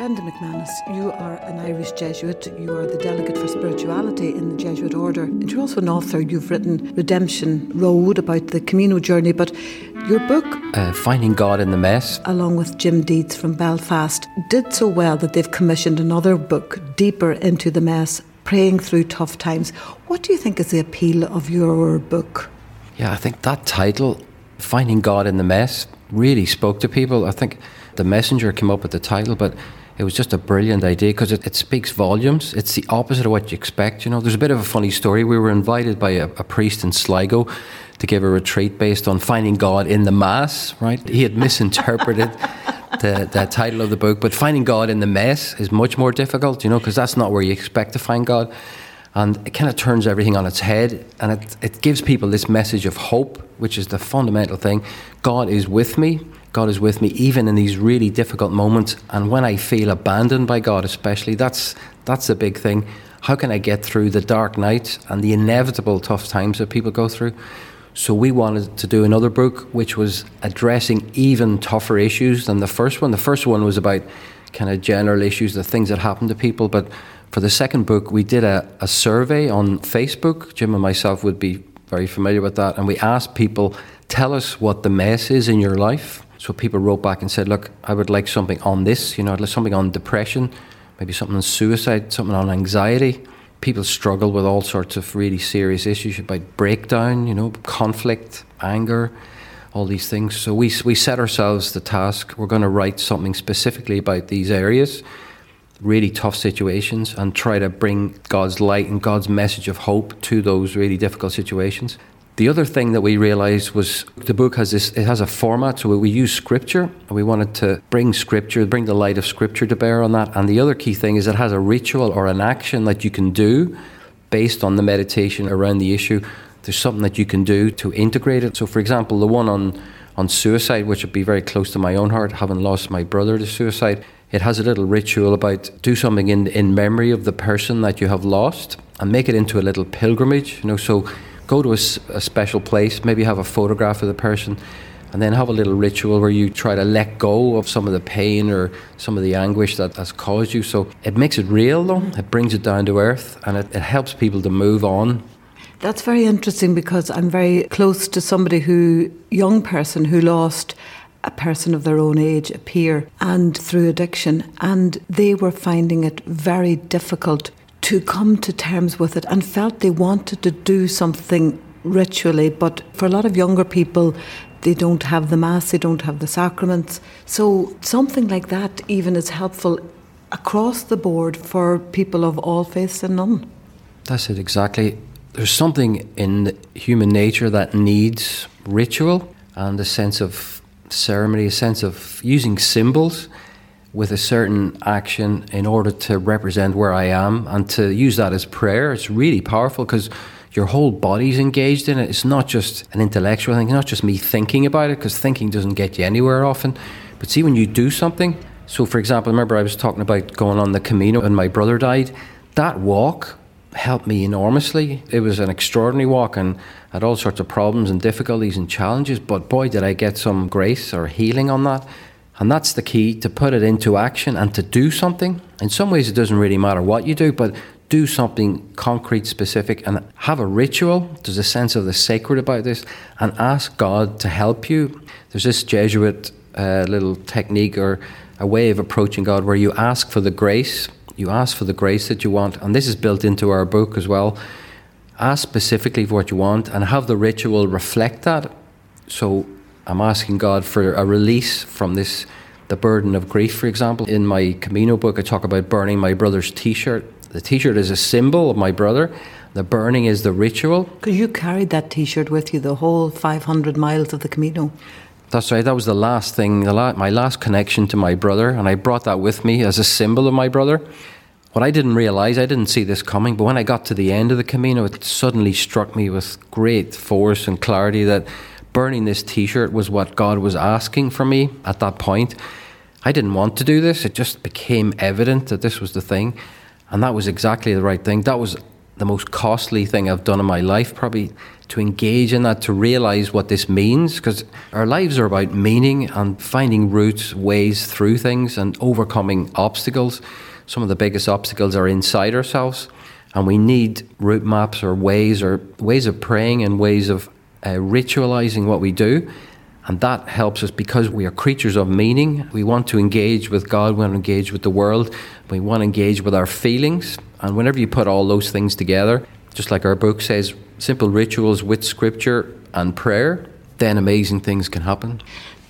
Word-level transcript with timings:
Brendan 0.00 0.30
McManus, 0.30 0.70
you 0.96 1.12
are 1.12 1.36
an 1.42 1.58
Irish 1.58 1.92
Jesuit. 1.92 2.50
You 2.58 2.74
are 2.74 2.86
the 2.86 2.96
delegate 2.96 3.36
for 3.36 3.46
spirituality 3.46 4.30
in 4.30 4.48
the 4.48 4.56
Jesuit 4.56 4.94
order. 4.94 5.24
And 5.24 5.52
you're 5.52 5.60
also 5.60 5.82
an 5.82 5.90
author. 5.90 6.22
You've 6.22 6.50
written 6.50 6.94
Redemption 6.94 7.70
Road 7.74 8.18
about 8.18 8.46
the 8.46 8.62
Camino 8.62 8.98
journey. 8.98 9.32
But 9.32 9.54
your 10.08 10.20
book, 10.20 10.46
uh, 10.74 10.94
Finding 10.94 11.34
God 11.34 11.60
in 11.60 11.70
the 11.70 11.76
Mess, 11.76 12.18
along 12.24 12.56
with 12.56 12.78
Jim 12.78 13.02
Deeds 13.02 13.36
from 13.36 13.52
Belfast, 13.52 14.26
did 14.48 14.72
so 14.72 14.88
well 14.88 15.18
that 15.18 15.34
they've 15.34 15.50
commissioned 15.50 16.00
another 16.00 16.38
book, 16.38 16.80
Deeper 16.96 17.32
into 17.32 17.70
the 17.70 17.82
Mess 17.82 18.22
Praying 18.44 18.78
Through 18.78 19.04
Tough 19.04 19.36
Times. 19.36 19.68
What 20.06 20.22
do 20.22 20.32
you 20.32 20.38
think 20.38 20.58
is 20.58 20.70
the 20.70 20.80
appeal 20.80 21.24
of 21.24 21.50
your 21.50 21.98
book? 21.98 22.48
Yeah, 22.96 23.12
I 23.12 23.16
think 23.16 23.42
that 23.42 23.66
title, 23.66 24.18
Finding 24.56 25.02
God 25.02 25.26
in 25.26 25.36
the 25.36 25.44
Mess, 25.44 25.86
really 26.10 26.46
spoke 26.46 26.80
to 26.80 26.88
people. 26.88 27.26
I 27.26 27.32
think 27.32 27.58
the 27.96 28.04
messenger 28.04 28.50
came 28.50 28.70
up 28.70 28.82
with 28.82 28.92
the 28.92 28.98
title, 28.98 29.36
but 29.36 29.52
it 30.00 30.04
was 30.04 30.14
just 30.14 30.32
a 30.32 30.38
brilliant 30.38 30.82
idea 30.82 31.10
because 31.10 31.30
it, 31.30 31.46
it, 31.46 31.54
speaks 31.54 31.90
volumes. 31.90 32.54
It's 32.54 32.74
the 32.74 32.86
opposite 32.88 33.26
of 33.26 33.32
what 33.32 33.52
you 33.52 33.56
expect. 33.56 34.06
You 34.06 34.10
know, 34.10 34.18
there's 34.18 34.34
a 34.34 34.38
bit 34.38 34.50
of 34.50 34.58
a 34.58 34.64
funny 34.64 34.90
story. 34.90 35.24
We 35.24 35.38
were 35.38 35.50
invited 35.50 35.98
by 35.98 36.12
a, 36.12 36.24
a 36.24 36.42
priest 36.42 36.84
in 36.84 36.92
Sligo 36.92 37.46
to 37.98 38.06
give 38.06 38.22
a 38.22 38.28
retreat 38.28 38.78
based 38.78 39.06
on 39.06 39.18
finding 39.18 39.56
God 39.56 39.86
in 39.86 40.04
the 40.04 40.10
Mass. 40.10 40.74
Right? 40.80 41.06
He 41.06 41.22
had 41.22 41.36
misinterpreted. 41.44 42.30
the, 43.02 43.28
the 43.30 43.46
title 43.50 43.82
of 43.82 43.90
the 43.90 43.96
book, 43.96 44.22
but 44.22 44.32
finding 44.32 44.64
God 44.64 44.88
in 44.88 45.00
the 45.00 45.06
mess 45.06 45.58
is 45.60 45.70
much 45.70 45.96
more 45.96 46.12
difficult, 46.12 46.64
you 46.64 46.70
know, 46.70 46.78
because 46.78 46.94
that's 46.94 47.16
not 47.16 47.30
where 47.30 47.40
you 47.40 47.52
expect 47.52 47.92
to 47.92 47.98
find 47.98 48.26
God. 48.26 48.52
And 49.14 49.36
it 49.46 49.50
kind 49.52 49.68
of 49.68 49.76
turns 49.76 50.06
everything 50.06 50.36
on 50.36 50.46
its 50.46 50.60
head 50.60 51.04
and 51.20 51.32
it, 51.32 51.56
it 51.62 51.82
gives 51.82 52.00
people 52.00 52.28
this 52.28 52.48
message 52.48 52.86
of 52.86 52.96
hope, 52.96 53.38
which 53.58 53.76
is 53.76 53.88
the 53.88 53.98
fundamental 53.98 54.56
thing. 54.56 54.82
God 55.22 55.48
is 55.50 55.68
with 55.68 55.98
me. 55.98 56.20
God 56.52 56.68
is 56.68 56.80
with 56.80 57.00
me 57.00 57.08
even 57.08 57.46
in 57.46 57.54
these 57.54 57.76
really 57.76 58.10
difficult 58.10 58.52
moments. 58.52 58.96
And 59.10 59.30
when 59.30 59.44
I 59.44 59.56
feel 59.56 59.90
abandoned 59.90 60.46
by 60.46 60.60
God, 60.60 60.84
especially, 60.84 61.34
that's, 61.36 61.74
that's 62.04 62.26
the 62.26 62.34
big 62.34 62.58
thing. 62.58 62.86
How 63.22 63.36
can 63.36 63.52
I 63.52 63.58
get 63.58 63.84
through 63.84 64.10
the 64.10 64.20
dark 64.20 64.58
nights 64.58 64.98
and 65.08 65.22
the 65.22 65.32
inevitable 65.32 66.00
tough 66.00 66.26
times 66.26 66.58
that 66.58 66.70
people 66.70 66.90
go 66.90 67.08
through? 67.08 67.34
So 67.94 68.14
we 68.14 68.30
wanted 68.30 68.76
to 68.78 68.86
do 68.86 69.04
another 69.04 69.30
book 69.30 69.68
which 69.72 69.96
was 69.96 70.24
addressing 70.42 71.10
even 71.14 71.58
tougher 71.58 71.98
issues 71.98 72.46
than 72.46 72.58
the 72.58 72.66
first 72.66 73.02
one. 73.02 73.10
The 73.10 73.18
first 73.18 73.46
one 73.46 73.64
was 73.64 73.76
about 73.76 74.02
kind 74.52 74.70
of 74.70 74.80
general 74.80 75.22
issues, 75.22 75.54
the 75.54 75.64
things 75.64 75.88
that 75.90 75.98
happen 75.98 76.28
to 76.28 76.34
people. 76.34 76.68
But 76.68 76.88
for 77.30 77.40
the 77.40 77.50
second 77.50 77.86
book, 77.86 78.10
we 78.10 78.24
did 78.24 78.42
a, 78.42 78.66
a 78.80 78.88
survey 78.88 79.48
on 79.48 79.78
Facebook. 79.80 80.54
Jim 80.54 80.74
and 80.74 80.82
myself 80.82 81.22
would 81.22 81.38
be 81.38 81.62
very 81.88 82.06
familiar 82.06 82.40
with 82.40 82.56
that. 82.56 82.78
And 82.78 82.86
we 82.86 82.96
asked 82.98 83.34
people, 83.34 83.74
tell 84.08 84.32
us 84.32 84.60
what 84.60 84.82
the 84.82 84.90
mess 84.90 85.30
is 85.30 85.48
in 85.48 85.60
your 85.60 85.76
life. 85.76 86.24
So 86.40 86.54
people 86.54 86.80
wrote 86.80 87.02
back 87.02 87.20
and 87.20 87.30
said, 87.30 87.48
look, 87.48 87.70
I 87.84 87.92
would 87.92 88.08
like 88.08 88.26
something 88.26 88.58
on 88.62 88.84
this, 88.84 89.18
you 89.18 89.24
know, 89.24 89.36
something 89.44 89.74
on 89.74 89.90
depression, 89.90 90.50
maybe 90.98 91.12
something 91.12 91.36
on 91.36 91.42
suicide, 91.42 92.14
something 92.14 92.34
on 92.34 92.48
anxiety. 92.48 93.22
People 93.60 93.84
struggle 93.84 94.32
with 94.32 94.46
all 94.46 94.62
sorts 94.62 94.96
of 94.96 95.14
really 95.14 95.36
serious 95.36 95.84
issues 95.84 96.18
about 96.18 96.56
breakdown, 96.56 97.26
you 97.26 97.34
know, 97.34 97.50
conflict, 97.64 98.44
anger, 98.62 99.12
all 99.74 99.84
these 99.84 100.08
things. 100.08 100.34
So 100.34 100.54
we, 100.54 100.72
we 100.82 100.94
set 100.94 101.18
ourselves 101.18 101.72
the 101.72 101.80
task, 101.80 102.32
we're 102.38 102.46
going 102.46 102.62
to 102.62 102.70
write 102.70 103.00
something 103.00 103.34
specifically 103.34 103.98
about 103.98 104.28
these 104.28 104.50
areas, 104.50 105.02
really 105.82 106.08
tough 106.08 106.36
situations, 106.36 107.12
and 107.18 107.34
try 107.34 107.58
to 107.58 107.68
bring 107.68 108.18
God's 108.30 108.62
light 108.62 108.86
and 108.86 109.02
God's 109.02 109.28
message 109.28 109.68
of 109.68 109.76
hope 109.76 110.18
to 110.22 110.40
those 110.40 110.74
really 110.74 110.96
difficult 110.96 111.34
situations. 111.34 111.98
The 112.40 112.48
other 112.48 112.64
thing 112.64 112.92
that 112.92 113.02
we 113.02 113.18
realized 113.18 113.72
was 113.72 114.04
the 114.16 114.32
book 114.32 114.56
has 114.56 114.70
this 114.70 114.92
it 114.92 115.04
has 115.04 115.20
a 115.20 115.26
format, 115.26 115.80
so 115.80 115.94
we 115.98 116.08
use 116.08 116.32
scripture 116.32 116.84
and 116.84 117.10
we 117.10 117.22
wanted 117.22 117.54
to 117.56 117.82
bring 117.90 118.14
scripture, 118.14 118.64
bring 118.64 118.86
the 118.86 118.94
light 118.94 119.18
of 119.18 119.26
scripture 119.26 119.66
to 119.66 119.76
bear 119.76 120.02
on 120.02 120.12
that. 120.12 120.34
And 120.34 120.48
the 120.48 120.58
other 120.58 120.74
key 120.74 120.94
thing 120.94 121.16
is 121.16 121.26
it 121.26 121.34
has 121.34 121.52
a 121.52 121.60
ritual 121.60 122.10
or 122.10 122.26
an 122.26 122.40
action 122.40 122.84
that 122.84 123.04
you 123.04 123.10
can 123.10 123.30
do 123.32 123.76
based 124.30 124.64
on 124.64 124.76
the 124.76 124.82
meditation 124.82 125.50
around 125.50 125.80
the 125.80 125.92
issue. 125.92 126.22
There's 126.62 126.78
something 126.78 127.02
that 127.02 127.18
you 127.18 127.26
can 127.26 127.44
do 127.44 127.70
to 127.72 127.92
integrate 127.92 128.42
it. 128.42 128.56
So 128.56 128.66
for 128.66 128.78
example, 128.78 129.20
the 129.20 129.26
one 129.26 129.50
on 129.50 129.78
on 130.16 130.26
suicide, 130.30 130.86
which 130.86 131.04
would 131.04 131.12
be 131.12 131.22
very 131.22 131.42
close 131.42 131.70
to 131.72 131.78
my 131.78 131.94
own 131.94 132.08
heart, 132.08 132.32
having 132.32 132.60
lost 132.62 132.88
my 132.88 133.04
brother 133.04 133.36
to 133.36 133.46
suicide, 133.46 134.02
it 134.32 134.40
has 134.40 134.58
a 134.58 134.62
little 134.62 134.86
ritual 134.86 135.34
about 135.34 135.70
do 135.82 135.94
something 135.94 136.28
in, 136.28 136.46
in 136.46 136.74
memory 136.74 137.10
of 137.10 137.26
the 137.26 137.32
person 137.32 137.82
that 137.82 138.00
you 138.00 138.08
have 138.08 138.24
lost 138.24 138.78
and 138.98 139.12
make 139.12 139.28
it 139.28 139.34
into 139.34 139.58
a 139.58 139.64
little 139.68 139.84
pilgrimage. 139.84 140.60
You 140.62 140.68
know, 140.68 140.78
so 140.78 141.06
go 141.50 141.62
to 141.62 141.70
a, 141.70 142.16
a 142.16 142.20
special 142.20 142.60
place, 142.60 143.04
maybe 143.04 143.24
have 143.24 143.38
a 143.38 143.44
photograph 143.44 144.02
of 144.02 144.08
the 144.08 144.14
person, 144.14 144.56
and 145.12 145.20
then 145.20 145.32
have 145.32 145.48
a 145.48 145.52
little 145.52 145.74
ritual 145.74 146.20
where 146.20 146.30
you 146.30 146.48
try 146.48 146.76
to 146.76 146.84
let 146.84 147.18
go 147.18 147.56
of 147.56 147.68
some 147.68 147.88
of 147.88 147.92
the 147.92 147.98
pain 147.98 148.48
or 148.48 148.70
some 148.96 149.16
of 149.18 149.24
the 149.24 149.34
anguish 149.34 149.76
that 149.76 149.96
has 149.96 150.12
caused 150.12 150.54
you. 150.54 150.62
So 150.62 150.88
it 151.02 151.16
makes 151.16 151.38
it 151.38 151.46
real, 151.46 151.82
though. 151.82 152.02
It 152.16 152.30
brings 152.30 152.54
it 152.54 152.62
down 152.62 152.86
to 152.86 153.00
earth 153.00 153.36
and 153.44 153.56
it, 153.56 153.66
it 153.74 153.82
helps 153.82 154.14
people 154.14 154.40
to 154.42 154.50
move 154.50 154.84
on. 154.84 155.24
That's 155.80 156.02
very 156.02 156.24
interesting 156.24 156.72
because 156.74 157.10
I'm 157.10 157.28
very 157.28 157.64
close 157.64 158.06
to 158.08 158.20
somebody 158.20 158.60
who, 158.60 159.10
young 159.30 159.60
person 159.60 160.04
who 160.04 160.20
lost 160.20 160.76
a 161.24 161.32
person 161.32 161.74
of 161.74 161.82
their 161.82 161.98
own 161.98 162.18
age, 162.18 162.50
a 162.52 162.58
peer, 162.58 163.08
and 163.20 163.56
through 163.56 163.88
addiction, 163.88 164.44
and 164.60 164.98
they 165.08 165.34
were 165.34 165.50
finding 165.50 166.04
it 166.04 166.20
very 166.26 166.76
difficult 166.76 167.50
to 167.90 168.00
come 168.00 168.36
to 168.36 168.52
terms 168.52 169.00
with 169.00 169.16
it 169.16 169.24
and 169.24 169.44
felt 169.44 169.80
they 169.80 169.90
wanted 169.90 170.40
to 170.42 170.52
do 170.52 170.86
something 170.86 171.60
ritually. 171.82 172.48
But 172.48 172.82
for 172.92 173.06
a 173.06 173.08
lot 173.08 173.24
of 173.24 173.36
younger 173.36 173.64
people, 173.64 174.14
they 174.60 174.74
don't 174.74 175.02
have 175.02 175.28
the 175.28 175.36
Mass, 175.36 175.72
they 175.72 175.78
don't 175.78 176.02
have 176.02 176.20
the 176.20 176.28
sacraments. 176.28 177.00
So 177.26 177.76
something 177.80 178.28
like 178.28 178.46
that 178.46 178.80
even 178.86 179.16
is 179.16 179.30
helpful 179.30 179.80
across 180.30 180.84
the 180.84 180.96
board 180.96 181.36
for 181.36 181.80
people 181.80 182.24
of 182.24 182.38
all 182.38 182.62
faiths 182.62 183.02
and 183.02 183.16
none. 183.16 183.50
That's 184.04 184.30
it, 184.30 184.38
exactly. 184.38 184.96
There's 185.32 185.50
something 185.50 186.08
in 186.16 186.56
human 186.74 187.08
nature 187.08 187.50
that 187.50 187.74
needs 187.74 188.46
ritual 188.66 189.34
and 189.56 189.80
a 189.80 189.84
sense 189.84 190.20
of 190.20 190.62
ceremony, 190.90 191.46
a 191.46 191.50
sense 191.50 191.82
of 191.82 192.20
using 192.22 192.56
symbols 192.56 193.26
with 193.92 194.12
a 194.12 194.16
certain 194.16 194.76
action 194.84 195.44
in 195.52 195.66
order 195.66 195.90
to 195.90 196.18
represent 196.18 196.76
where 196.76 196.92
I 196.92 197.04
am 197.04 197.46
and 197.48 197.68
to 197.70 197.92
use 197.92 198.16
that 198.16 198.32
as 198.32 198.44
prayer. 198.44 198.92
It's 198.92 199.10
really 199.10 199.40
powerful 199.40 199.84
because 199.84 200.08
your 200.52 200.66
whole 200.66 200.90
body's 200.90 201.38
engaged 201.38 201.88
in 201.88 201.98
it. 201.98 202.08
It's 202.08 202.24
not 202.24 202.46
just 202.46 202.88
an 202.92 203.00
intellectual 203.00 203.54
thing, 203.54 203.68
it's 203.68 203.74
not 203.74 203.86
just 203.86 204.04
me 204.04 204.16
thinking 204.16 204.66
about 204.66 204.90
it 204.90 204.98
because 204.98 205.18
thinking 205.18 205.50
doesn't 205.50 205.74
get 205.74 205.98
you 205.98 206.04
anywhere 206.04 206.44
often. 206.44 206.76
But 207.18 207.30
see, 207.30 207.42
when 207.42 207.56
you 207.56 207.66
do 207.66 207.90
something, 207.90 208.36
so 208.66 208.86
for 208.86 208.98
example, 208.98 209.32
remember 209.32 209.56
I 209.56 209.62
was 209.62 209.76
talking 209.76 210.02
about 210.02 210.32
going 210.34 210.58
on 210.58 210.72
the 210.72 210.80
Camino 210.80 211.20
and 211.20 211.34
my 211.34 211.48
brother 211.48 211.76
died. 211.76 212.12
That 212.54 212.78
walk 212.80 213.38
helped 213.72 214.06
me 214.06 214.24
enormously. 214.24 215.02
It 215.10 215.20
was 215.20 215.38
an 215.38 215.50
extraordinary 215.50 216.06
walk 216.06 216.36
and 216.36 216.58
had 216.90 217.04
all 217.04 217.16
sorts 217.16 217.40
of 217.40 217.48
problems 217.48 217.90
and 217.90 218.00
difficulties 218.00 218.56
and 218.56 218.68
challenges, 218.68 219.20
but 219.20 219.48
boy, 219.48 219.68
did 219.68 219.82
I 219.82 219.92
get 219.92 220.18
some 220.18 220.48
grace 220.48 220.92
or 220.92 221.06
healing 221.06 221.50
on 221.50 221.64
that. 221.64 221.86
And 222.40 222.50
that's 222.50 222.72
the 222.72 222.82
key 222.82 223.14
to 223.20 223.28
put 223.28 223.52
it 223.52 223.62
into 223.62 223.98
action 223.98 224.34
and 224.34 224.54
to 224.54 224.62
do 224.62 224.90
something. 224.90 225.42
In 225.60 225.68
some 225.68 225.90
ways, 225.90 226.08
it 226.08 226.14
doesn't 226.14 226.38
really 226.38 226.56
matter 226.56 226.80
what 226.80 227.06
you 227.06 227.14
do, 227.14 227.32
but 227.32 227.54
do 227.90 228.06
something 228.06 228.72
concrete, 228.74 229.26
specific, 229.26 229.86
and 229.86 230.02
have 230.14 230.40
a 230.40 230.46
ritual. 230.46 231.00
There's 231.22 231.36
a 231.36 231.44
sense 231.44 231.76
of 231.76 231.84
the 231.84 231.92
sacred 231.92 232.38
about 232.38 232.64
this, 232.64 232.84
and 233.18 233.32
ask 233.38 233.76
God 233.76 234.18
to 234.20 234.28
help 234.28 234.70
you. 234.70 235.02
There's 235.30 235.44
this 235.44 235.62
Jesuit 235.62 236.32
uh, 236.56 236.86
little 236.88 237.16
technique 237.16 237.76
or 237.76 238.00
a 238.38 238.46
way 238.46 238.70
of 238.70 238.78
approaching 238.78 239.22
God 239.22 239.44
where 239.44 239.56
you 239.56 239.72
ask 239.72 240.10
for 240.10 240.22
the 240.22 240.30
grace. 240.30 240.88
You 241.16 241.28
ask 241.28 241.54
for 241.54 241.64
the 241.64 241.74
grace 241.74 242.08
that 242.08 242.24
you 242.24 242.30
want, 242.30 242.56
and 242.62 242.74
this 242.74 242.86
is 242.86 242.96
built 242.96 243.22
into 243.22 243.50
our 243.50 243.66
book 243.66 243.98
as 243.98 244.08
well. 244.08 244.38
Ask 245.18 245.42
specifically 245.42 246.06
for 246.06 246.14
what 246.14 246.30
you 246.30 246.38
want 246.38 246.68
and 246.68 246.84
have 246.84 247.06
the 247.06 247.16
ritual 247.16 247.66
reflect 247.66 248.22
that. 248.22 248.50
So 249.08 249.44
I'm 249.86 250.00
asking 250.00 250.38
God 250.38 250.64
for 250.64 250.94
a 250.94 251.04
release 251.04 251.62
from 251.62 251.94
this, 251.94 252.26
the 252.68 252.76
burden 252.76 253.14
of 253.14 253.28
grief, 253.28 253.54
for 253.54 253.66
example. 253.66 254.06
In 254.06 254.26
my 254.26 254.56
Camino 254.60 254.96
book, 254.96 255.18
I 255.18 255.22
talk 255.22 255.44
about 255.44 255.68
burning 255.68 255.98
my 255.98 256.14
brother's 256.14 256.50
t 256.50 256.74
shirt. 256.74 257.04
The 257.30 257.40
t 257.40 257.58
shirt 257.58 257.76
is 257.76 257.90
a 257.90 257.96
symbol 257.96 258.50
of 258.50 258.56
my 258.56 258.72
brother. 258.72 259.10
The 259.54 259.62
burning 259.64 260.04
is 260.04 260.22
the 260.22 260.32
ritual. 260.32 260.84
Because 260.84 261.18
you 261.18 261.26
carried 261.26 261.70
that 261.70 261.90
t 261.90 262.04
shirt 262.04 262.30
with 262.30 262.54
you 262.54 262.60
the 262.60 262.76
whole 262.76 263.10
500 263.10 263.76
miles 263.76 264.12
of 264.12 264.20
the 264.20 264.28
Camino. 264.28 264.70
That's 265.30 265.52
right. 265.52 265.64
That 265.64 265.76
was 265.76 265.86
the 265.86 265.94
last 265.94 266.34
thing, 266.34 266.64
the 266.64 266.72
la- 266.72 266.92
my 266.94 267.08
last 267.08 267.40
connection 267.40 267.86
to 267.88 267.96
my 267.96 268.16
brother, 268.16 268.50
and 268.50 268.68
I 268.68 268.74
brought 268.74 269.04
that 269.04 269.20
with 269.20 269.44
me 269.44 269.62
as 269.62 269.78
a 269.78 269.84
symbol 269.84 270.26
of 270.26 270.34
my 270.34 270.48
brother. 270.48 270.80
What 271.52 271.64
I 271.64 271.70
didn't 271.70 271.94
realize, 271.94 272.38
I 272.38 272.46
didn't 272.46 272.66
see 272.66 272.84
this 272.84 273.02
coming, 273.02 273.36
but 273.36 273.44
when 273.44 273.56
I 273.56 273.62
got 273.62 273.84
to 273.86 273.94
the 273.94 274.12
end 274.12 274.30
of 274.30 274.38
the 274.38 274.44
Camino, 274.44 274.84
it 274.84 275.02
suddenly 275.02 275.52
struck 275.52 275.96
me 275.96 276.10
with 276.10 276.38
great 276.50 276.94
force 276.94 277.48
and 277.48 277.60
clarity 277.60 278.04
that 278.04 278.26
burning 278.72 279.04
this 279.04 279.22
t 279.22 279.46
shirt 279.46 279.72
was 279.72 279.90
what 279.90 280.16
God 280.16 280.38
was 280.38 280.54
asking 280.54 281.10
for 281.10 281.24
me 281.24 281.50
at 281.64 281.80
that 281.80 281.98
point. 281.98 282.34
I 283.02 283.12
didn't 283.12 283.34
want 283.34 283.56
to 283.56 283.64
do 283.64 283.80
this. 283.80 284.04
It 284.04 284.14
just 284.14 284.42
became 284.42 284.92
evident 284.98 285.48
that 285.48 285.62
this 285.62 285.80
was 285.80 285.92
the 285.92 286.00
thing. 286.00 286.38
And 286.90 287.02
that 287.02 287.14
was 287.14 287.26
exactly 287.26 287.72
the 287.74 287.82
right 287.82 288.02
thing. 288.02 288.22
That 288.22 288.38
was 288.38 288.56
the 288.98 289.06
most 289.06 289.30
costly 289.30 289.86
thing 289.86 290.10
I've 290.10 290.24
done 290.24 290.40
in 290.40 290.46
my 290.46 290.60
life, 290.60 290.94
probably 290.94 291.32
to 291.68 291.80
engage 291.80 292.34
in 292.34 292.42
that, 292.42 292.60
to 292.62 292.72
realize 292.72 293.32
what 293.32 293.48
this 293.48 293.68
means, 293.68 294.16
because 294.16 294.44
our 294.72 294.84
lives 294.84 295.18
are 295.18 295.24
about 295.24 295.54
meaning 295.54 296.10
and 296.10 296.40
finding 296.40 296.90
routes, 296.90 297.34
ways 297.34 297.86
through 297.86 298.18
things, 298.18 298.58
and 298.58 298.76
overcoming 298.80 299.50
obstacles. 299.54 300.20
Some 300.66 300.82
of 300.82 300.90
the 300.90 300.96
biggest 300.96 301.28
obstacles 301.28 301.74
are 301.74 301.88
inside 301.88 302.34
ourselves, 302.34 302.88
and 303.34 303.46
we 303.46 303.56
need 303.56 304.06
route 304.18 304.42
maps 304.42 304.82
or 304.82 304.94
ways 304.94 305.42
or 305.42 305.60
ways 305.78 306.06
of 306.06 306.20
praying 306.20 306.62
and 306.62 306.78
ways 306.78 307.08
of 307.08 307.30
uh, 307.62 307.70
ritualizing 307.70 308.66
what 308.66 308.80
we 308.80 308.92
do. 308.92 309.30
And 309.86 310.00
that 310.00 310.28
helps 310.28 310.62
us 310.62 310.70
because 310.70 311.08
we 311.08 311.24
are 311.24 311.30
creatures 311.30 311.76
of 311.76 311.88
meaning. 311.88 312.48
We 312.52 312.62
want 312.62 312.86
to 312.88 312.98
engage 312.98 313.50
with 313.50 313.68
God, 313.68 313.94
we 313.94 314.00
want 314.00 314.12
to 314.12 314.16
engage 314.16 314.52
with 314.52 314.62
the 314.62 314.70
world, 314.70 315.14
we 315.48 315.58
want 315.58 315.80
to 315.80 315.84
engage 315.84 316.22
with 316.22 316.34
our 316.34 316.46
feelings. 316.46 317.18
And 317.40 317.56
whenever 317.56 317.78
you 317.78 317.88
put 317.88 318.06
all 318.06 318.28
those 318.28 318.50
things 318.50 318.76
together, 318.76 319.26
just 319.54 319.70
like 319.70 319.84
our 319.84 319.94
book 319.94 320.20
says, 320.20 320.54
simple 320.78 321.08
rituals 321.08 321.62
with 321.62 321.82
scripture 321.82 322.54
and 322.72 322.94
prayer, 322.94 323.46
then 323.78 323.98
amazing 323.98 324.40
things 324.40 324.68
can 324.68 324.82
happen. 324.82 325.20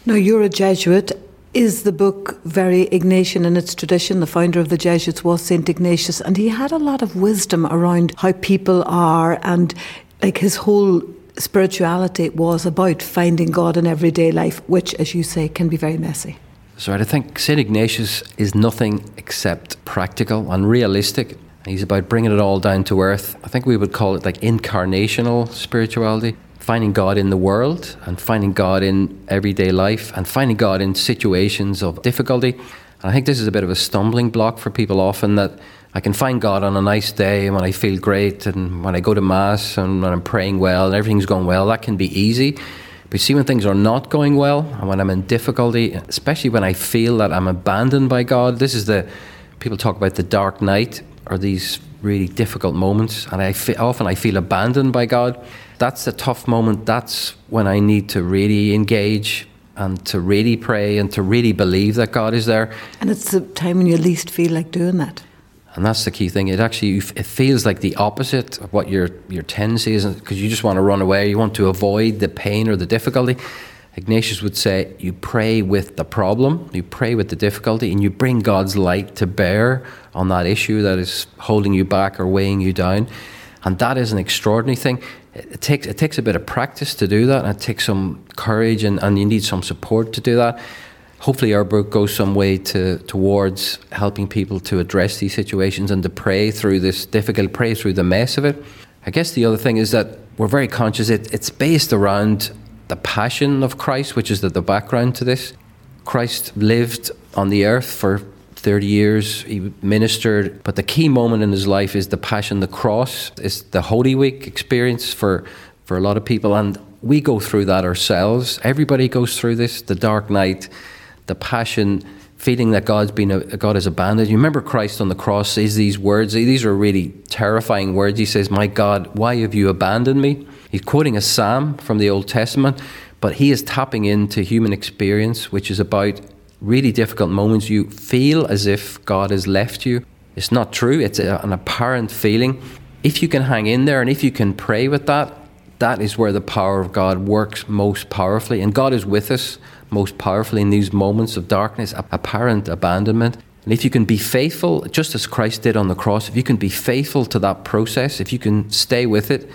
Now, 0.04 0.14
you're 0.14 0.43
a 0.43 0.48
Jesuit. 0.48 1.12
Is 1.54 1.82
the 1.82 1.93
book 1.93 2.40
very 2.44 2.86
Ignatian 2.86 3.44
in 3.44 3.56
its 3.56 3.75
tradition? 3.75 4.20
The 4.20 4.26
founder 4.26 4.60
of 4.60 4.69
the 4.69 4.78
Jesuits 4.78 5.25
was 5.25 5.43
St. 5.43 5.69
Ignatius, 5.69 6.20
and 6.20 6.36
he 6.36 6.48
had 6.48 6.72
a 6.72 6.78
lot 6.78 7.02
of 7.02 7.16
wisdom 7.16 7.66
around 7.66 8.12
how 8.19 8.32
people 8.32 8.84
are, 8.86 9.40
and 9.43 9.75
like 10.22 10.38
his 10.38 10.56
whole 10.56 11.02
spirituality 11.38 12.29
was 12.31 12.67
about 12.67 13.03
finding 13.03 13.50
God 13.50 13.77
in 13.77 13.87
everyday 13.87 14.32
life, 14.32 14.61
which, 14.69 14.94
as 14.94 15.15
you 15.15 15.23
say, 15.23 15.49
can 15.49 15.69
be 15.69 15.77
very 15.77 15.99
messy. 15.99 16.38
So 16.77 16.94
I 16.94 17.05
think 17.05 17.38
St. 17.38 17.61
Ignatius 17.61 18.23
is 18.38 18.55
nothing 18.55 19.05
except 19.19 19.85
practical 19.85 20.50
and 20.50 20.69
realistic. 20.69 21.37
He's 21.67 21.82
about 21.82 22.09
bringing 22.09 22.32
it 22.32 22.41
all 22.41 22.59
down 22.59 22.85
to 22.85 23.03
earth. 23.03 23.37
I 23.44 23.49
think 23.49 23.67
we 23.67 23.77
would 23.77 23.93
call 23.93 24.15
it 24.15 24.25
like 24.25 24.41
incarnational 24.41 25.47
spirituality, 25.50 26.37
finding 26.59 26.94
God 26.94 27.19
in 27.19 27.29
the 27.29 27.37
world 27.37 27.97
and 28.06 28.19
finding 28.19 28.55
God 28.55 28.82
in 28.82 29.23
everyday 29.29 29.73
life 29.73 30.11
and 30.17 30.27
finding 30.27 30.56
God 30.56 30.81
in 30.81 30.94
situations 30.94 31.82
of 31.82 32.00
difficulty. 32.00 32.53
And 33.03 33.11
I 33.11 33.12
think 33.12 33.27
this 33.27 33.41
is 33.41 33.47
a 33.47 33.53
bit 33.53 33.62
of 33.62 33.71
a 33.71 33.77
stumbling 33.77 34.31
block 34.31 34.59
for 34.59 34.71
people 34.71 35.00
often 35.00 35.35
that 35.35 35.59
I 35.92 36.00
can 36.00 36.12
find 36.12 36.40
God 36.40 36.62
on 36.62 36.76
a 36.76 36.82
nice 36.82 37.10
day 37.10 37.50
when 37.50 37.64
I 37.64 37.72
feel 37.72 37.98
great 37.98 38.46
and 38.46 38.84
when 38.84 38.94
I 38.94 39.00
go 39.00 39.12
to 39.12 39.20
Mass 39.20 39.76
and 39.76 40.02
when 40.02 40.12
I'm 40.12 40.22
praying 40.22 40.60
well 40.60 40.87
and 40.87 40.94
everything's 40.94 41.26
going 41.26 41.46
well. 41.46 41.66
That 41.66 41.82
can 41.82 41.96
be 41.96 42.06
easy. 42.19 42.56
But 43.10 43.20
see, 43.20 43.34
when 43.34 43.42
things 43.44 43.66
are 43.66 43.75
not 43.75 44.08
going 44.08 44.37
well 44.37 44.60
and 44.60 44.88
when 44.88 45.00
I'm 45.00 45.10
in 45.10 45.22
difficulty, 45.22 45.94
especially 45.94 46.50
when 46.50 46.62
I 46.62 46.75
feel 46.75 47.16
that 47.19 47.32
I'm 47.32 47.48
abandoned 47.48 48.08
by 48.08 48.22
God, 48.22 48.60
this 48.60 48.72
is 48.72 48.87
the 48.87 49.08
people 49.58 49.76
talk 49.76 49.96
about 49.96 50.14
the 50.14 50.22
dark 50.22 50.62
night 50.62 51.02
or 51.26 51.38
these 51.38 51.81
really 52.02 52.28
difficult 52.28 52.75
moments, 52.75 53.26
and 53.26 53.43
I 53.43 53.54
often 53.78 54.06
I 54.06 54.14
feel 54.14 54.36
abandoned 54.36 54.93
by 54.93 55.06
God. 55.06 55.38
That's 55.78 56.06
a 56.06 56.12
tough 56.12 56.48
moment. 56.48 56.86
That's 56.86 57.31
when 57.48 57.66
I 57.66 57.78
need 57.78 58.08
to 58.10 58.22
really 58.22 58.75
engage 58.75 59.46
and 59.76 60.04
to 60.06 60.20
really 60.20 60.56
pray 60.56 60.98
and 60.98 61.10
to 61.12 61.22
really 61.22 61.52
believe 61.52 61.94
that 61.96 62.12
God 62.12 62.34
is 62.34 62.46
there. 62.46 62.72
And 63.00 63.10
it's 63.10 63.31
the 63.31 63.40
time 63.40 63.78
when 63.78 63.86
you 63.86 63.96
least 63.96 64.31
feel 64.31 64.52
like 64.52 64.70
doing 64.70 64.98
that. 64.98 65.22
And 65.75 65.87
that's 65.87 66.05
the 66.05 66.11
key 66.11 66.28
thing. 66.28 66.49
It 66.49 66.61
actually 66.61 66.96
it 66.96 67.26
feels 67.26 67.64
like 67.64 67.81
the 67.81 67.94
opposite 67.96 68.58
of 68.58 68.72
what 68.72 68.88
your 68.88 69.08
your 69.28 69.44
tendency 69.44 69.94
is, 69.94 70.05
because 70.05 70.43
you 70.43 70.49
just 70.49 70.64
want 70.64 70.76
to 70.76 70.81
run 70.82 71.00
away. 71.00 71.28
You 71.28 71.38
want 71.38 71.55
to 71.55 71.69
avoid 71.69 72.19
the 72.19 72.28
pain 72.28 72.69
or 72.69 72.76
the 72.76 72.87
difficulty. 72.87 73.37
Ignatius 73.96 74.40
would 74.40 74.56
say, 74.56 74.94
you 74.99 75.12
pray 75.12 75.62
with 75.62 75.96
the 75.96 76.05
problem, 76.05 76.70
you 76.72 76.82
pray 76.82 77.17
with 77.17 77.28
the 77.28 77.37
difficulty, 77.37 77.90
and 77.90 78.00
you 78.00 78.08
bring 78.08 78.38
God's 78.38 78.76
light 78.76 79.17
to 79.17 79.26
bear 79.26 79.84
on 80.14 80.28
that 80.28 80.46
issue 80.46 80.81
that 80.82 80.99
is 80.99 81.26
holding 81.38 81.75
you 81.75 81.84
back 81.84 82.20
or 82.20 82.26
weighing 82.26 82.61
you 82.61 82.72
down. 82.72 83.08
And 83.64 83.78
that 83.81 83.99
is 83.99 84.12
an 84.12 84.19
extraordinary 84.19 84.76
thing. 84.76 85.02
It 85.34 85.61
takes, 85.61 85.87
it 85.87 85.99
takes 85.99 86.19
a 86.19 86.22
bit 86.22 86.37
of 86.37 86.46
practice 86.46 86.94
to 86.94 87.08
do 87.08 87.26
that, 87.26 87.44
and 87.44 87.56
it 87.56 87.61
takes 87.61 87.84
some 87.84 88.25
courage, 88.37 88.84
and, 88.84 89.02
and 89.02 89.19
you 89.19 89.26
need 89.26 89.44
some 89.44 89.62
support 89.62 90.12
to 90.14 90.20
do 90.20 90.37
that. 90.37 90.61
Hopefully, 91.20 91.52
our 91.52 91.64
book 91.64 91.90
goes 91.90 92.14
some 92.14 92.34
way 92.34 92.56
to, 92.56 92.99
towards 93.00 93.78
helping 93.93 94.26
people 94.26 94.58
to 94.61 94.78
address 94.78 95.19
these 95.19 95.34
situations 95.34 95.90
and 95.90 96.02
to 96.02 96.08
pray 96.08 96.50
through 96.50 96.81
this 96.81 97.05
difficult, 97.05 97.52
pray 97.52 97.75
through 97.75 97.93
the 97.93 98.02
mess 98.02 98.38
of 98.38 98.44
it. 98.46 98.62
I 99.05 99.11
guess 99.11 99.32
the 99.32 99.44
other 99.44 99.58
thing 99.58 99.76
is 99.76 99.90
that 99.90 100.19
we're 100.38 100.46
very 100.46 100.69
conscious 100.69 101.11
it, 101.11 101.32
it's 101.34 101.50
based 101.50 101.93
around 101.93 102.50
the 102.88 102.96
passion 102.96 103.62
of 103.62 103.76
Christ, 103.76 104.17
which 104.17 104.31
is 104.31 104.40
the, 104.40 104.49
the 104.49 104.62
background 104.62 105.14
to 105.17 105.25
this. 105.25 105.52
Christ 106.06 106.56
lived 106.56 107.11
on 107.34 107.50
the 107.50 107.67
earth 107.67 107.93
for 107.93 108.22
30 108.56 108.87
years, 108.87 109.43
he 109.43 109.72
ministered, 109.82 110.62
but 110.64 110.76
the 110.76 110.82
key 110.82 111.08
moment 111.08 111.43
in 111.43 111.52
his 111.52 111.67
life 111.67 111.94
is 111.94 112.08
the 112.08 112.17
passion, 112.17 112.61
the 112.61 112.67
cross, 112.67 113.31
is 113.38 113.62
the 113.64 113.82
Holy 113.82 114.14
Week 114.14 114.46
experience 114.46 115.12
for, 115.12 115.44
for 115.84 115.99
a 115.99 116.00
lot 116.00 116.17
of 116.17 116.25
people. 116.25 116.55
And 116.55 116.78
we 117.02 117.20
go 117.20 117.40
through 117.40 117.67
that 117.67 117.84
ourselves. 117.84 118.58
Everybody 118.62 119.08
goes 119.08 119.38
through 119.38 119.56
this 119.56 119.82
the 119.82 119.94
dark 119.94 120.31
night, 120.31 120.69
the 121.31 121.35
passion, 121.35 122.03
feeling 122.37 122.71
that 122.73 122.85
God's 122.85 123.12
been 123.12 123.31
a, 123.31 123.41
God 123.56 123.77
has 123.77 123.87
abandoned. 123.87 124.29
You 124.29 124.37
remember 124.37 124.61
Christ 124.61 125.00
on 125.00 125.09
the 125.09 125.15
cross 125.15 125.50
says 125.50 125.77
these 125.77 125.99
words. 125.99 126.32
These 126.32 126.65
are 126.65 126.75
really 126.75 127.11
terrifying 127.29 127.94
words. 127.94 128.19
He 128.19 128.27
says, 128.27 128.50
My 128.50 128.67
God, 128.67 129.17
why 129.17 129.37
have 129.37 129.55
you 129.55 129.69
abandoned 129.69 130.21
me? 130.21 130.47
He's 130.71 130.82
quoting 130.82 131.17
a 131.17 131.21
psalm 131.21 131.77
from 131.79 131.99
the 131.99 132.09
Old 132.11 132.29
Testament, 132.29 132.81
but 133.21 133.35
he 133.35 133.50
is 133.50 133.62
tapping 133.62 134.05
into 134.05 134.43
human 134.43 134.73
experience, 134.73 135.53
which 135.53 135.71
is 135.71 135.81
about 135.81 136.21
really 136.61 136.93
difficult 136.93 137.31
moments. 137.31 137.69
You 137.69 137.91
feel 137.91 138.47
as 138.47 138.67
if 138.67 139.05
God 139.05 139.31
has 139.31 139.47
left 139.47 139.85
you. 139.87 140.05
It's 140.37 140.53
not 140.53 140.73
true, 140.73 141.00
it's 141.00 141.19
a, 141.19 141.41
an 141.43 141.53
apparent 141.53 142.11
feeling. 142.11 142.62
If 143.03 143.23
you 143.23 143.29
can 143.29 143.43
hang 143.43 143.67
in 143.67 143.85
there 143.85 144.00
and 144.00 144.09
if 144.09 144.23
you 144.23 144.31
can 144.31 144.55
pray 144.55 144.88
with 144.88 145.06
that, 145.06 145.35
that 145.81 146.00
is 146.00 146.17
where 146.17 146.32
the 146.32 146.41
power 146.41 146.81
of 146.81 146.93
God 146.93 147.27
works 147.27 147.69
most 147.69 148.09
powerfully. 148.09 148.61
And 148.61 148.75
God 148.75 148.93
is 148.93 149.05
with 149.05 149.31
us 149.31 149.59
most 149.91 150.19
powerfully 150.19 150.62
in 150.62 150.71
these 150.71 150.93
moments 150.93 151.37
of 151.37 151.49
darkness, 151.49 151.93
apparent 151.97 152.69
abandonment. 152.69 153.37
And 153.65 153.73
if 153.73 153.85
you 153.85 153.91
can 153.91 154.05
be 154.05 154.17
faithful, 154.17 154.82
just 154.82 155.15
as 155.15 155.27
Christ 155.27 155.62
did 155.62 155.77
on 155.77 155.88
the 155.88 155.94
cross, 155.94 156.29
if 156.29 156.37
you 156.37 156.43
can 156.43 156.56
be 156.56 156.69
faithful 156.69 157.25
to 157.27 157.38
that 157.41 157.65
process, 157.65 158.21
if 158.21 158.32
you 158.32 158.38
can 158.38 158.71
stay 158.71 159.06
with 159.06 159.31
it, 159.31 159.50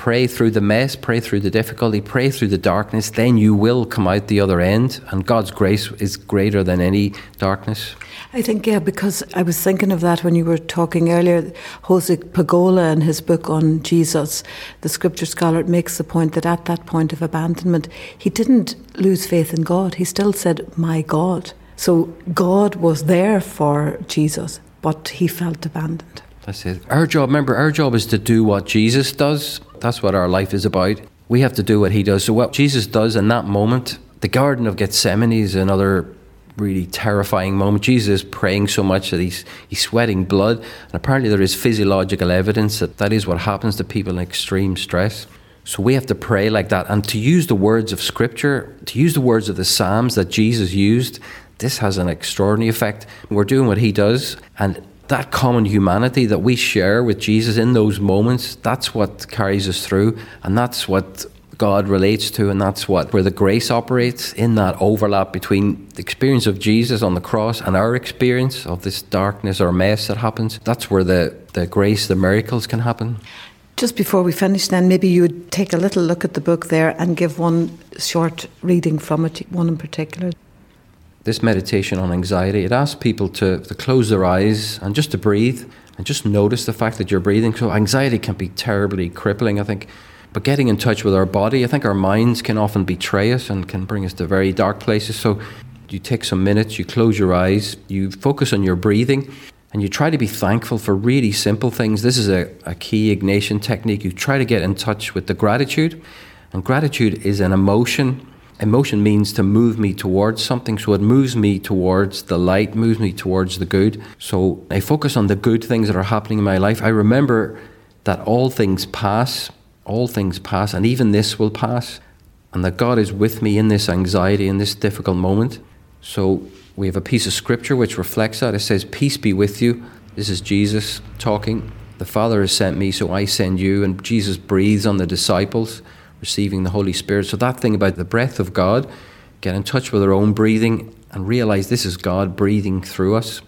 pray 0.00 0.26
through 0.26 0.50
the 0.50 0.62
mess, 0.62 0.96
pray 0.96 1.20
through 1.20 1.40
the 1.40 1.50
difficulty, 1.50 2.00
pray 2.00 2.30
through 2.30 2.48
the 2.48 2.56
darkness, 2.56 3.10
then 3.10 3.36
you 3.36 3.54
will 3.54 3.84
come 3.84 4.08
out 4.08 4.28
the 4.28 4.40
other 4.40 4.58
end. 4.58 4.98
And 5.08 5.26
God's 5.26 5.50
grace 5.50 5.92
is 5.98 6.16
greater 6.16 6.64
than 6.64 6.80
any 6.80 7.12
darkness. 7.36 7.94
I 8.32 8.40
think, 8.40 8.66
yeah, 8.66 8.78
because 8.78 9.22
I 9.34 9.42
was 9.42 9.60
thinking 9.60 9.92
of 9.92 10.00
that 10.00 10.24
when 10.24 10.34
you 10.34 10.46
were 10.46 10.56
talking 10.56 11.12
earlier. 11.12 11.52
Jose 11.82 12.16
Pagola, 12.16 12.92
in 12.92 13.02
his 13.02 13.20
book 13.20 13.50
on 13.50 13.82
Jesus, 13.82 14.42
the 14.80 14.88
scripture 14.88 15.26
scholar, 15.26 15.64
makes 15.64 15.98
the 15.98 16.04
point 16.04 16.32
that 16.32 16.46
at 16.46 16.64
that 16.64 16.86
point 16.86 17.12
of 17.12 17.20
abandonment, 17.20 17.86
he 18.16 18.30
didn't 18.30 18.76
lose 18.98 19.26
faith 19.26 19.52
in 19.52 19.60
God. 19.60 19.96
He 19.96 20.04
still 20.04 20.32
said, 20.32 20.66
My 20.78 21.02
God. 21.02 21.52
So 21.76 22.04
God 22.32 22.76
was 22.76 23.04
there 23.04 23.38
for 23.38 23.98
Jesus, 24.08 24.60
but 24.80 25.08
he 25.08 25.28
felt 25.28 25.66
abandoned. 25.66 26.22
That's 26.44 26.64
it. 26.64 26.82
Our 26.88 27.06
job, 27.06 27.28
remember, 27.28 27.56
our 27.56 27.70
job 27.70 27.94
is 27.94 28.06
to 28.06 28.18
do 28.18 28.42
what 28.42 28.66
Jesus 28.66 29.12
does. 29.12 29.60
That's 29.80 30.02
what 30.02 30.14
our 30.14 30.28
life 30.28 30.54
is 30.54 30.64
about. 30.64 31.00
We 31.28 31.40
have 31.42 31.52
to 31.54 31.62
do 31.62 31.80
what 31.80 31.92
he 31.92 32.02
does. 32.02 32.24
So, 32.24 32.32
what 32.32 32.52
Jesus 32.52 32.86
does 32.86 33.16
in 33.16 33.28
that 33.28 33.44
moment, 33.44 33.98
the 34.20 34.28
Garden 34.28 34.66
of 34.66 34.76
Gethsemane 34.76 35.32
is 35.32 35.54
another 35.54 36.06
really 36.56 36.86
terrifying 36.86 37.56
moment. 37.56 37.84
Jesus 37.84 38.22
is 38.22 38.28
praying 38.28 38.68
so 38.68 38.82
much 38.82 39.10
that 39.10 39.20
he's, 39.20 39.44
he's 39.68 39.80
sweating 39.80 40.24
blood. 40.24 40.58
And 40.58 40.94
apparently, 40.94 41.30
there 41.30 41.40
is 41.40 41.54
physiological 41.54 42.30
evidence 42.30 42.78
that 42.80 42.98
that 42.98 43.12
is 43.12 43.26
what 43.26 43.38
happens 43.38 43.76
to 43.76 43.84
people 43.84 44.14
in 44.14 44.18
extreme 44.18 44.76
stress. 44.76 45.26
So 45.64 45.82
we 45.82 45.94
have 45.94 46.06
to 46.06 46.14
pray 46.14 46.50
like 46.50 46.70
that 46.70 46.86
and 46.88 47.06
to 47.08 47.18
use 47.18 47.46
the 47.46 47.54
words 47.54 47.92
of 47.92 48.00
Scripture, 48.00 48.74
to 48.86 48.98
use 48.98 49.14
the 49.14 49.20
words 49.20 49.48
of 49.48 49.56
the 49.56 49.64
Psalms 49.64 50.14
that 50.14 50.30
Jesus 50.30 50.72
used. 50.72 51.20
This 51.58 51.78
has 51.78 51.98
an 51.98 52.08
extraordinary 52.08 52.70
effect. 52.70 53.06
We're 53.28 53.44
doing 53.44 53.68
what 53.68 53.78
he 53.78 53.92
does, 53.92 54.36
and 54.58 54.82
that 55.10 55.32
common 55.32 55.64
humanity 55.64 56.24
that 56.26 56.38
we 56.38 56.56
share 56.56 57.02
with 57.02 57.18
Jesus 57.18 57.56
in 57.56 57.72
those 57.72 57.98
moments, 57.98 58.54
that's 58.56 58.94
what 58.94 59.28
carries 59.28 59.68
us 59.68 59.84
through, 59.84 60.16
and 60.44 60.56
that's 60.56 60.88
what 60.88 61.26
God 61.58 61.88
relates 61.88 62.30
to, 62.32 62.48
and 62.48 62.60
that's 62.60 62.88
what 62.88 63.12
where 63.12 63.22
the 63.22 63.30
grace 63.30 63.70
operates 63.70 64.32
in 64.32 64.54
that 64.54 64.76
overlap 64.80 65.32
between 65.32 65.88
the 65.90 66.00
experience 66.00 66.46
of 66.46 66.58
Jesus 66.58 67.02
on 67.02 67.14
the 67.14 67.20
cross 67.20 67.60
and 67.60 67.76
our 67.76 67.94
experience 67.94 68.66
of 68.66 68.82
this 68.82 69.02
darkness 69.02 69.60
or 69.60 69.72
mess 69.72 70.06
that 70.06 70.16
happens. 70.16 70.60
That's 70.64 70.90
where 70.90 71.04
the, 71.04 71.34
the 71.52 71.66
grace, 71.66 72.06
the 72.06 72.14
miracles 72.14 72.66
can 72.66 72.78
happen. 72.78 73.16
Just 73.76 73.96
before 73.96 74.22
we 74.22 74.32
finish, 74.32 74.68
then, 74.68 74.88
maybe 74.88 75.08
you 75.08 75.22
would 75.22 75.50
take 75.50 75.72
a 75.72 75.76
little 75.76 76.02
look 76.02 76.24
at 76.24 76.34
the 76.34 76.40
book 76.40 76.66
there 76.68 76.94
and 76.98 77.16
give 77.16 77.38
one 77.38 77.78
short 77.98 78.46
reading 78.62 78.98
from 78.98 79.24
it, 79.24 79.38
one 79.50 79.68
in 79.68 79.76
particular 79.76 80.30
this 81.24 81.42
meditation 81.42 81.98
on 81.98 82.12
anxiety, 82.12 82.64
it 82.64 82.72
asks 82.72 82.98
people 82.98 83.28
to, 83.28 83.60
to 83.60 83.74
close 83.74 84.08
their 84.08 84.24
eyes 84.24 84.78
and 84.78 84.94
just 84.94 85.10
to 85.10 85.18
breathe 85.18 85.70
and 85.96 86.06
just 86.06 86.24
notice 86.24 86.64
the 86.64 86.72
fact 86.72 86.96
that 86.98 87.10
you're 87.10 87.20
breathing. 87.20 87.54
So, 87.54 87.70
anxiety 87.70 88.18
can 88.18 88.34
be 88.34 88.48
terribly 88.48 89.10
crippling, 89.10 89.60
I 89.60 89.64
think. 89.64 89.86
But 90.32 90.44
getting 90.44 90.68
in 90.68 90.76
touch 90.76 91.04
with 91.04 91.14
our 91.14 91.26
body, 91.26 91.64
I 91.64 91.66
think 91.66 91.84
our 91.84 91.94
minds 91.94 92.40
can 92.40 92.56
often 92.56 92.84
betray 92.84 93.32
us 93.32 93.50
and 93.50 93.68
can 93.68 93.84
bring 93.84 94.04
us 94.06 94.14
to 94.14 94.26
very 94.26 94.52
dark 94.52 94.80
places. 94.80 95.16
So, 95.16 95.40
you 95.90 95.98
take 95.98 96.24
some 96.24 96.44
minutes, 96.44 96.78
you 96.78 96.84
close 96.84 97.18
your 97.18 97.34
eyes, 97.34 97.76
you 97.88 98.10
focus 98.12 98.52
on 98.52 98.62
your 98.62 98.76
breathing, 98.76 99.30
And 99.72 99.82
you 99.82 99.88
try 99.88 100.10
to 100.10 100.18
be 100.18 100.26
thankful 100.26 100.78
for 100.78 100.96
really 100.96 101.30
simple 101.30 101.70
things. 101.70 102.02
This 102.02 102.18
is 102.18 102.28
a, 102.28 102.50
a 102.64 102.74
key 102.74 103.14
Ignatian 103.14 103.62
technique. 103.62 104.02
You 104.02 104.10
try 104.10 104.36
to 104.38 104.44
get 104.44 104.62
in 104.62 104.74
touch 104.74 105.14
with 105.14 105.26
the 105.26 105.34
gratitude. 105.34 106.02
And 106.52 106.64
gratitude 106.64 107.24
is 107.24 107.38
an 107.40 107.52
emotion. 107.52 108.26
Emotion 108.60 109.02
means 109.02 109.32
to 109.32 109.42
move 109.42 109.78
me 109.78 109.94
towards 109.94 110.44
something. 110.44 110.78
So 110.78 110.92
it 110.92 111.00
moves 111.00 111.34
me 111.34 111.58
towards 111.58 112.24
the 112.24 112.38
light, 112.38 112.74
moves 112.74 112.98
me 112.98 113.12
towards 113.12 113.58
the 113.58 113.64
good. 113.64 114.02
So 114.18 114.64
I 114.70 114.80
focus 114.80 115.16
on 115.16 115.28
the 115.28 115.36
good 115.36 115.64
things 115.64 115.88
that 115.88 115.96
are 115.96 116.04
happening 116.04 116.38
in 116.38 116.44
my 116.44 116.58
life. 116.58 116.82
I 116.82 116.88
remember 116.88 117.58
that 118.04 118.20
all 118.20 118.50
things 118.50 118.84
pass, 118.86 119.50
all 119.84 120.06
things 120.06 120.38
pass, 120.38 120.74
and 120.74 120.84
even 120.84 121.12
this 121.12 121.38
will 121.38 121.50
pass. 121.50 122.00
And 122.52 122.64
that 122.64 122.76
God 122.76 122.98
is 122.98 123.12
with 123.12 123.42
me 123.42 123.56
in 123.58 123.68
this 123.68 123.88
anxiety, 123.88 124.48
in 124.48 124.58
this 124.58 124.74
difficult 124.74 125.16
moment. 125.16 125.60
So 126.00 126.42
we 126.76 126.86
have 126.86 126.96
a 126.96 127.00
piece 127.00 127.26
of 127.26 127.32
scripture 127.32 127.76
which 127.76 127.96
reflects 127.96 128.40
that. 128.40 128.54
It 128.54 128.60
says, 128.60 128.84
Peace 128.84 129.16
be 129.16 129.32
with 129.32 129.62
you. 129.62 129.84
This 130.16 130.28
is 130.28 130.40
Jesus 130.40 131.00
talking. 131.18 131.72
The 131.98 132.04
Father 132.04 132.40
has 132.40 132.52
sent 132.52 132.76
me, 132.76 132.90
so 132.90 133.12
I 133.12 133.24
send 133.24 133.60
you. 133.60 133.84
And 133.84 134.02
Jesus 134.02 134.36
breathes 134.36 134.86
on 134.86 134.96
the 134.96 135.06
disciples, 135.06 135.82
receiving 136.20 136.62
the 136.62 136.70
Holy 136.70 136.92
Spirit. 136.92 137.26
So 137.26 137.36
that 137.38 137.60
thing 137.60 137.74
about 137.74 137.96
the 137.96 138.04
breath 138.04 138.38
of 138.40 138.52
God, 138.52 138.88
get 139.40 139.54
in 139.54 139.62
touch 139.62 139.92
with 139.92 140.02
our 140.02 140.12
own 140.12 140.32
breathing 140.32 140.94
and 141.10 141.26
realize 141.26 141.68
this 141.68 141.86
is 141.86 141.96
God 141.96 142.36
breathing 142.36 142.82
through 142.82 143.16
us. 143.16 143.40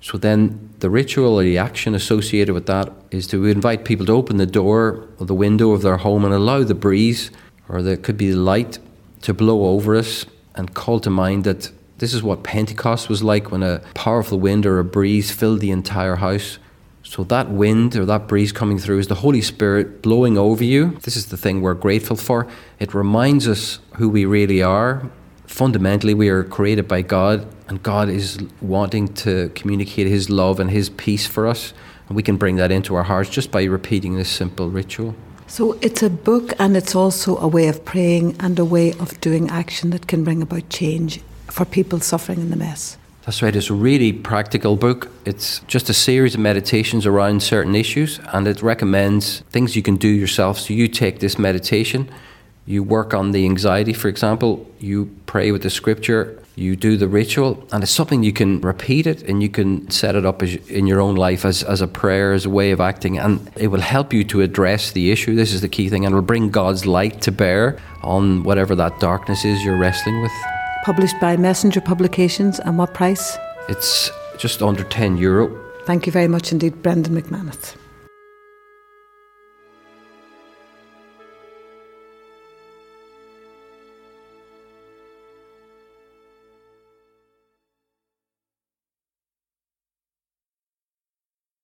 So 0.00 0.18
then 0.18 0.70
the 0.80 0.90
ritual 0.90 1.40
or 1.40 1.42
the 1.42 1.58
action 1.58 1.94
associated 1.94 2.54
with 2.54 2.66
that 2.66 2.92
is 3.10 3.26
to 3.28 3.44
invite 3.46 3.84
people 3.84 4.06
to 4.06 4.12
open 4.12 4.36
the 4.36 4.46
door 4.46 5.08
or 5.18 5.26
the 5.26 5.34
window 5.34 5.72
of 5.72 5.82
their 5.82 5.96
home 5.96 6.24
and 6.24 6.34
allow 6.34 6.62
the 6.62 6.74
breeze 6.74 7.30
or 7.68 7.82
there 7.82 7.96
could 7.96 8.16
be 8.16 8.30
the 8.30 8.36
light 8.36 8.78
to 9.22 9.34
blow 9.34 9.64
over 9.66 9.96
us 9.96 10.26
and 10.54 10.74
call 10.74 11.00
to 11.00 11.10
mind 11.10 11.44
that 11.44 11.70
this 11.98 12.12
is 12.12 12.22
what 12.22 12.42
Pentecost 12.42 13.08
was 13.08 13.22
like 13.22 13.50
when 13.50 13.62
a 13.62 13.80
powerful 13.94 14.38
wind 14.38 14.66
or 14.66 14.78
a 14.78 14.84
breeze 14.84 15.30
filled 15.30 15.60
the 15.60 15.70
entire 15.70 16.16
house. 16.16 16.58
So, 17.08 17.22
that 17.24 17.50
wind 17.50 17.94
or 17.94 18.04
that 18.04 18.26
breeze 18.26 18.50
coming 18.50 18.78
through 18.78 18.98
is 18.98 19.06
the 19.06 19.14
Holy 19.14 19.40
Spirit 19.40 20.02
blowing 20.02 20.36
over 20.36 20.64
you. 20.64 20.98
This 21.02 21.16
is 21.16 21.26
the 21.26 21.36
thing 21.36 21.62
we're 21.62 21.74
grateful 21.74 22.16
for. 22.16 22.48
It 22.80 22.94
reminds 22.94 23.46
us 23.46 23.78
who 23.94 24.08
we 24.08 24.24
really 24.24 24.60
are. 24.60 25.08
Fundamentally, 25.46 26.14
we 26.14 26.28
are 26.28 26.42
created 26.42 26.88
by 26.88 27.02
God, 27.02 27.46
and 27.68 27.80
God 27.80 28.08
is 28.08 28.38
wanting 28.60 29.14
to 29.14 29.50
communicate 29.54 30.08
His 30.08 30.28
love 30.28 30.58
and 30.58 30.68
His 30.68 30.90
peace 30.90 31.28
for 31.28 31.46
us. 31.46 31.72
And 32.08 32.16
we 32.16 32.24
can 32.24 32.36
bring 32.36 32.56
that 32.56 32.72
into 32.72 32.96
our 32.96 33.04
hearts 33.04 33.30
just 33.30 33.52
by 33.52 33.62
repeating 33.64 34.16
this 34.16 34.28
simple 34.28 34.68
ritual. 34.68 35.14
So 35.46 35.78
it's 35.80 36.02
a 36.02 36.10
book 36.10 36.54
and 36.58 36.76
it's 36.76 36.96
also 36.96 37.38
a 37.38 37.46
way 37.46 37.68
of 37.68 37.84
praying 37.84 38.34
and 38.40 38.58
a 38.58 38.64
way 38.64 38.92
of 38.94 39.20
doing 39.20 39.48
action 39.48 39.90
that 39.90 40.08
can 40.08 40.24
bring 40.24 40.42
about 40.42 40.68
change 40.70 41.20
for 41.46 41.64
people 41.64 42.00
suffering 42.00 42.40
in 42.40 42.50
the 42.50 42.56
mess. 42.56 42.98
That's 43.26 43.42
right. 43.42 43.56
It's 43.56 43.70
a 43.70 43.74
really 43.74 44.12
practical 44.12 44.76
book. 44.76 45.10
It's 45.24 45.58
just 45.66 45.90
a 45.90 45.92
series 45.92 46.34
of 46.34 46.40
meditations 46.40 47.06
around 47.06 47.42
certain 47.42 47.74
issues, 47.74 48.20
and 48.32 48.46
it 48.46 48.62
recommends 48.62 49.40
things 49.50 49.74
you 49.74 49.82
can 49.82 49.96
do 49.96 50.06
yourself. 50.06 50.60
So 50.60 50.74
you 50.74 50.86
take 50.86 51.18
this 51.18 51.36
meditation, 51.36 52.08
you 52.66 52.84
work 52.84 53.12
on 53.14 53.32
the 53.32 53.44
anxiety, 53.44 53.92
for 53.92 54.06
example, 54.06 54.70
you 54.78 55.10
pray 55.26 55.50
with 55.50 55.64
the 55.64 55.70
scripture, 55.70 56.40
you 56.54 56.76
do 56.76 56.96
the 56.96 57.08
ritual, 57.08 57.66
and 57.72 57.82
it's 57.82 57.90
something 57.90 58.22
you 58.22 58.32
can 58.32 58.60
repeat 58.60 59.08
it 59.08 59.24
and 59.24 59.42
you 59.42 59.48
can 59.48 59.90
set 59.90 60.14
it 60.14 60.24
up 60.24 60.40
as, 60.40 60.54
in 60.68 60.86
your 60.86 61.00
own 61.00 61.16
life 61.16 61.44
as, 61.44 61.64
as 61.64 61.80
a 61.80 61.88
prayer, 61.88 62.32
as 62.32 62.46
a 62.46 62.50
way 62.50 62.70
of 62.70 62.80
acting, 62.80 63.18
and 63.18 63.50
it 63.56 63.66
will 63.66 63.80
help 63.80 64.12
you 64.12 64.22
to 64.22 64.40
address 64.40 64.92
the 64.92 65.10
issue. 65.10 65.34
This 65.34 65.52
is 65.52 65.62
the 65.62 65.68
key 65.68 65.88
thing, 65.88 66.06
and 66.06 66.12
it 66.12 66.14
will 66.14 66.22
bring 66.22 66.50
God's 66.50 66.86
light 66.86 67.22
to 67.22 67.32
bear 67.32 67.76
on 68.04 68.44
whatever 68.44 68.76
that 68.76 69.00
darkness 69.00 69.44
is 69.44 69.64
you're 69.64 69.78
wrestling 69.78 70.22
with 70.22 70.30
published 70.86 71.18
by 71.20 71.36
Messenger 71.36 71.80
Publications. 71.80 72.60
And 72.60 72.78
what 72.78 72.94
price? 72.94 73.36
It's 73.68 74.08
just 74.38 74.62
under 74.62 74.84
10 74.84 75.16
euro. 75.16 75.50
Thank 75.84 76.06
you 76.06 76.12
very 76.12 76.28
much 76.28 76.52
indeed, 76.52 76.80
Brendan 76.80 77.20
McManus. 77.20 77.74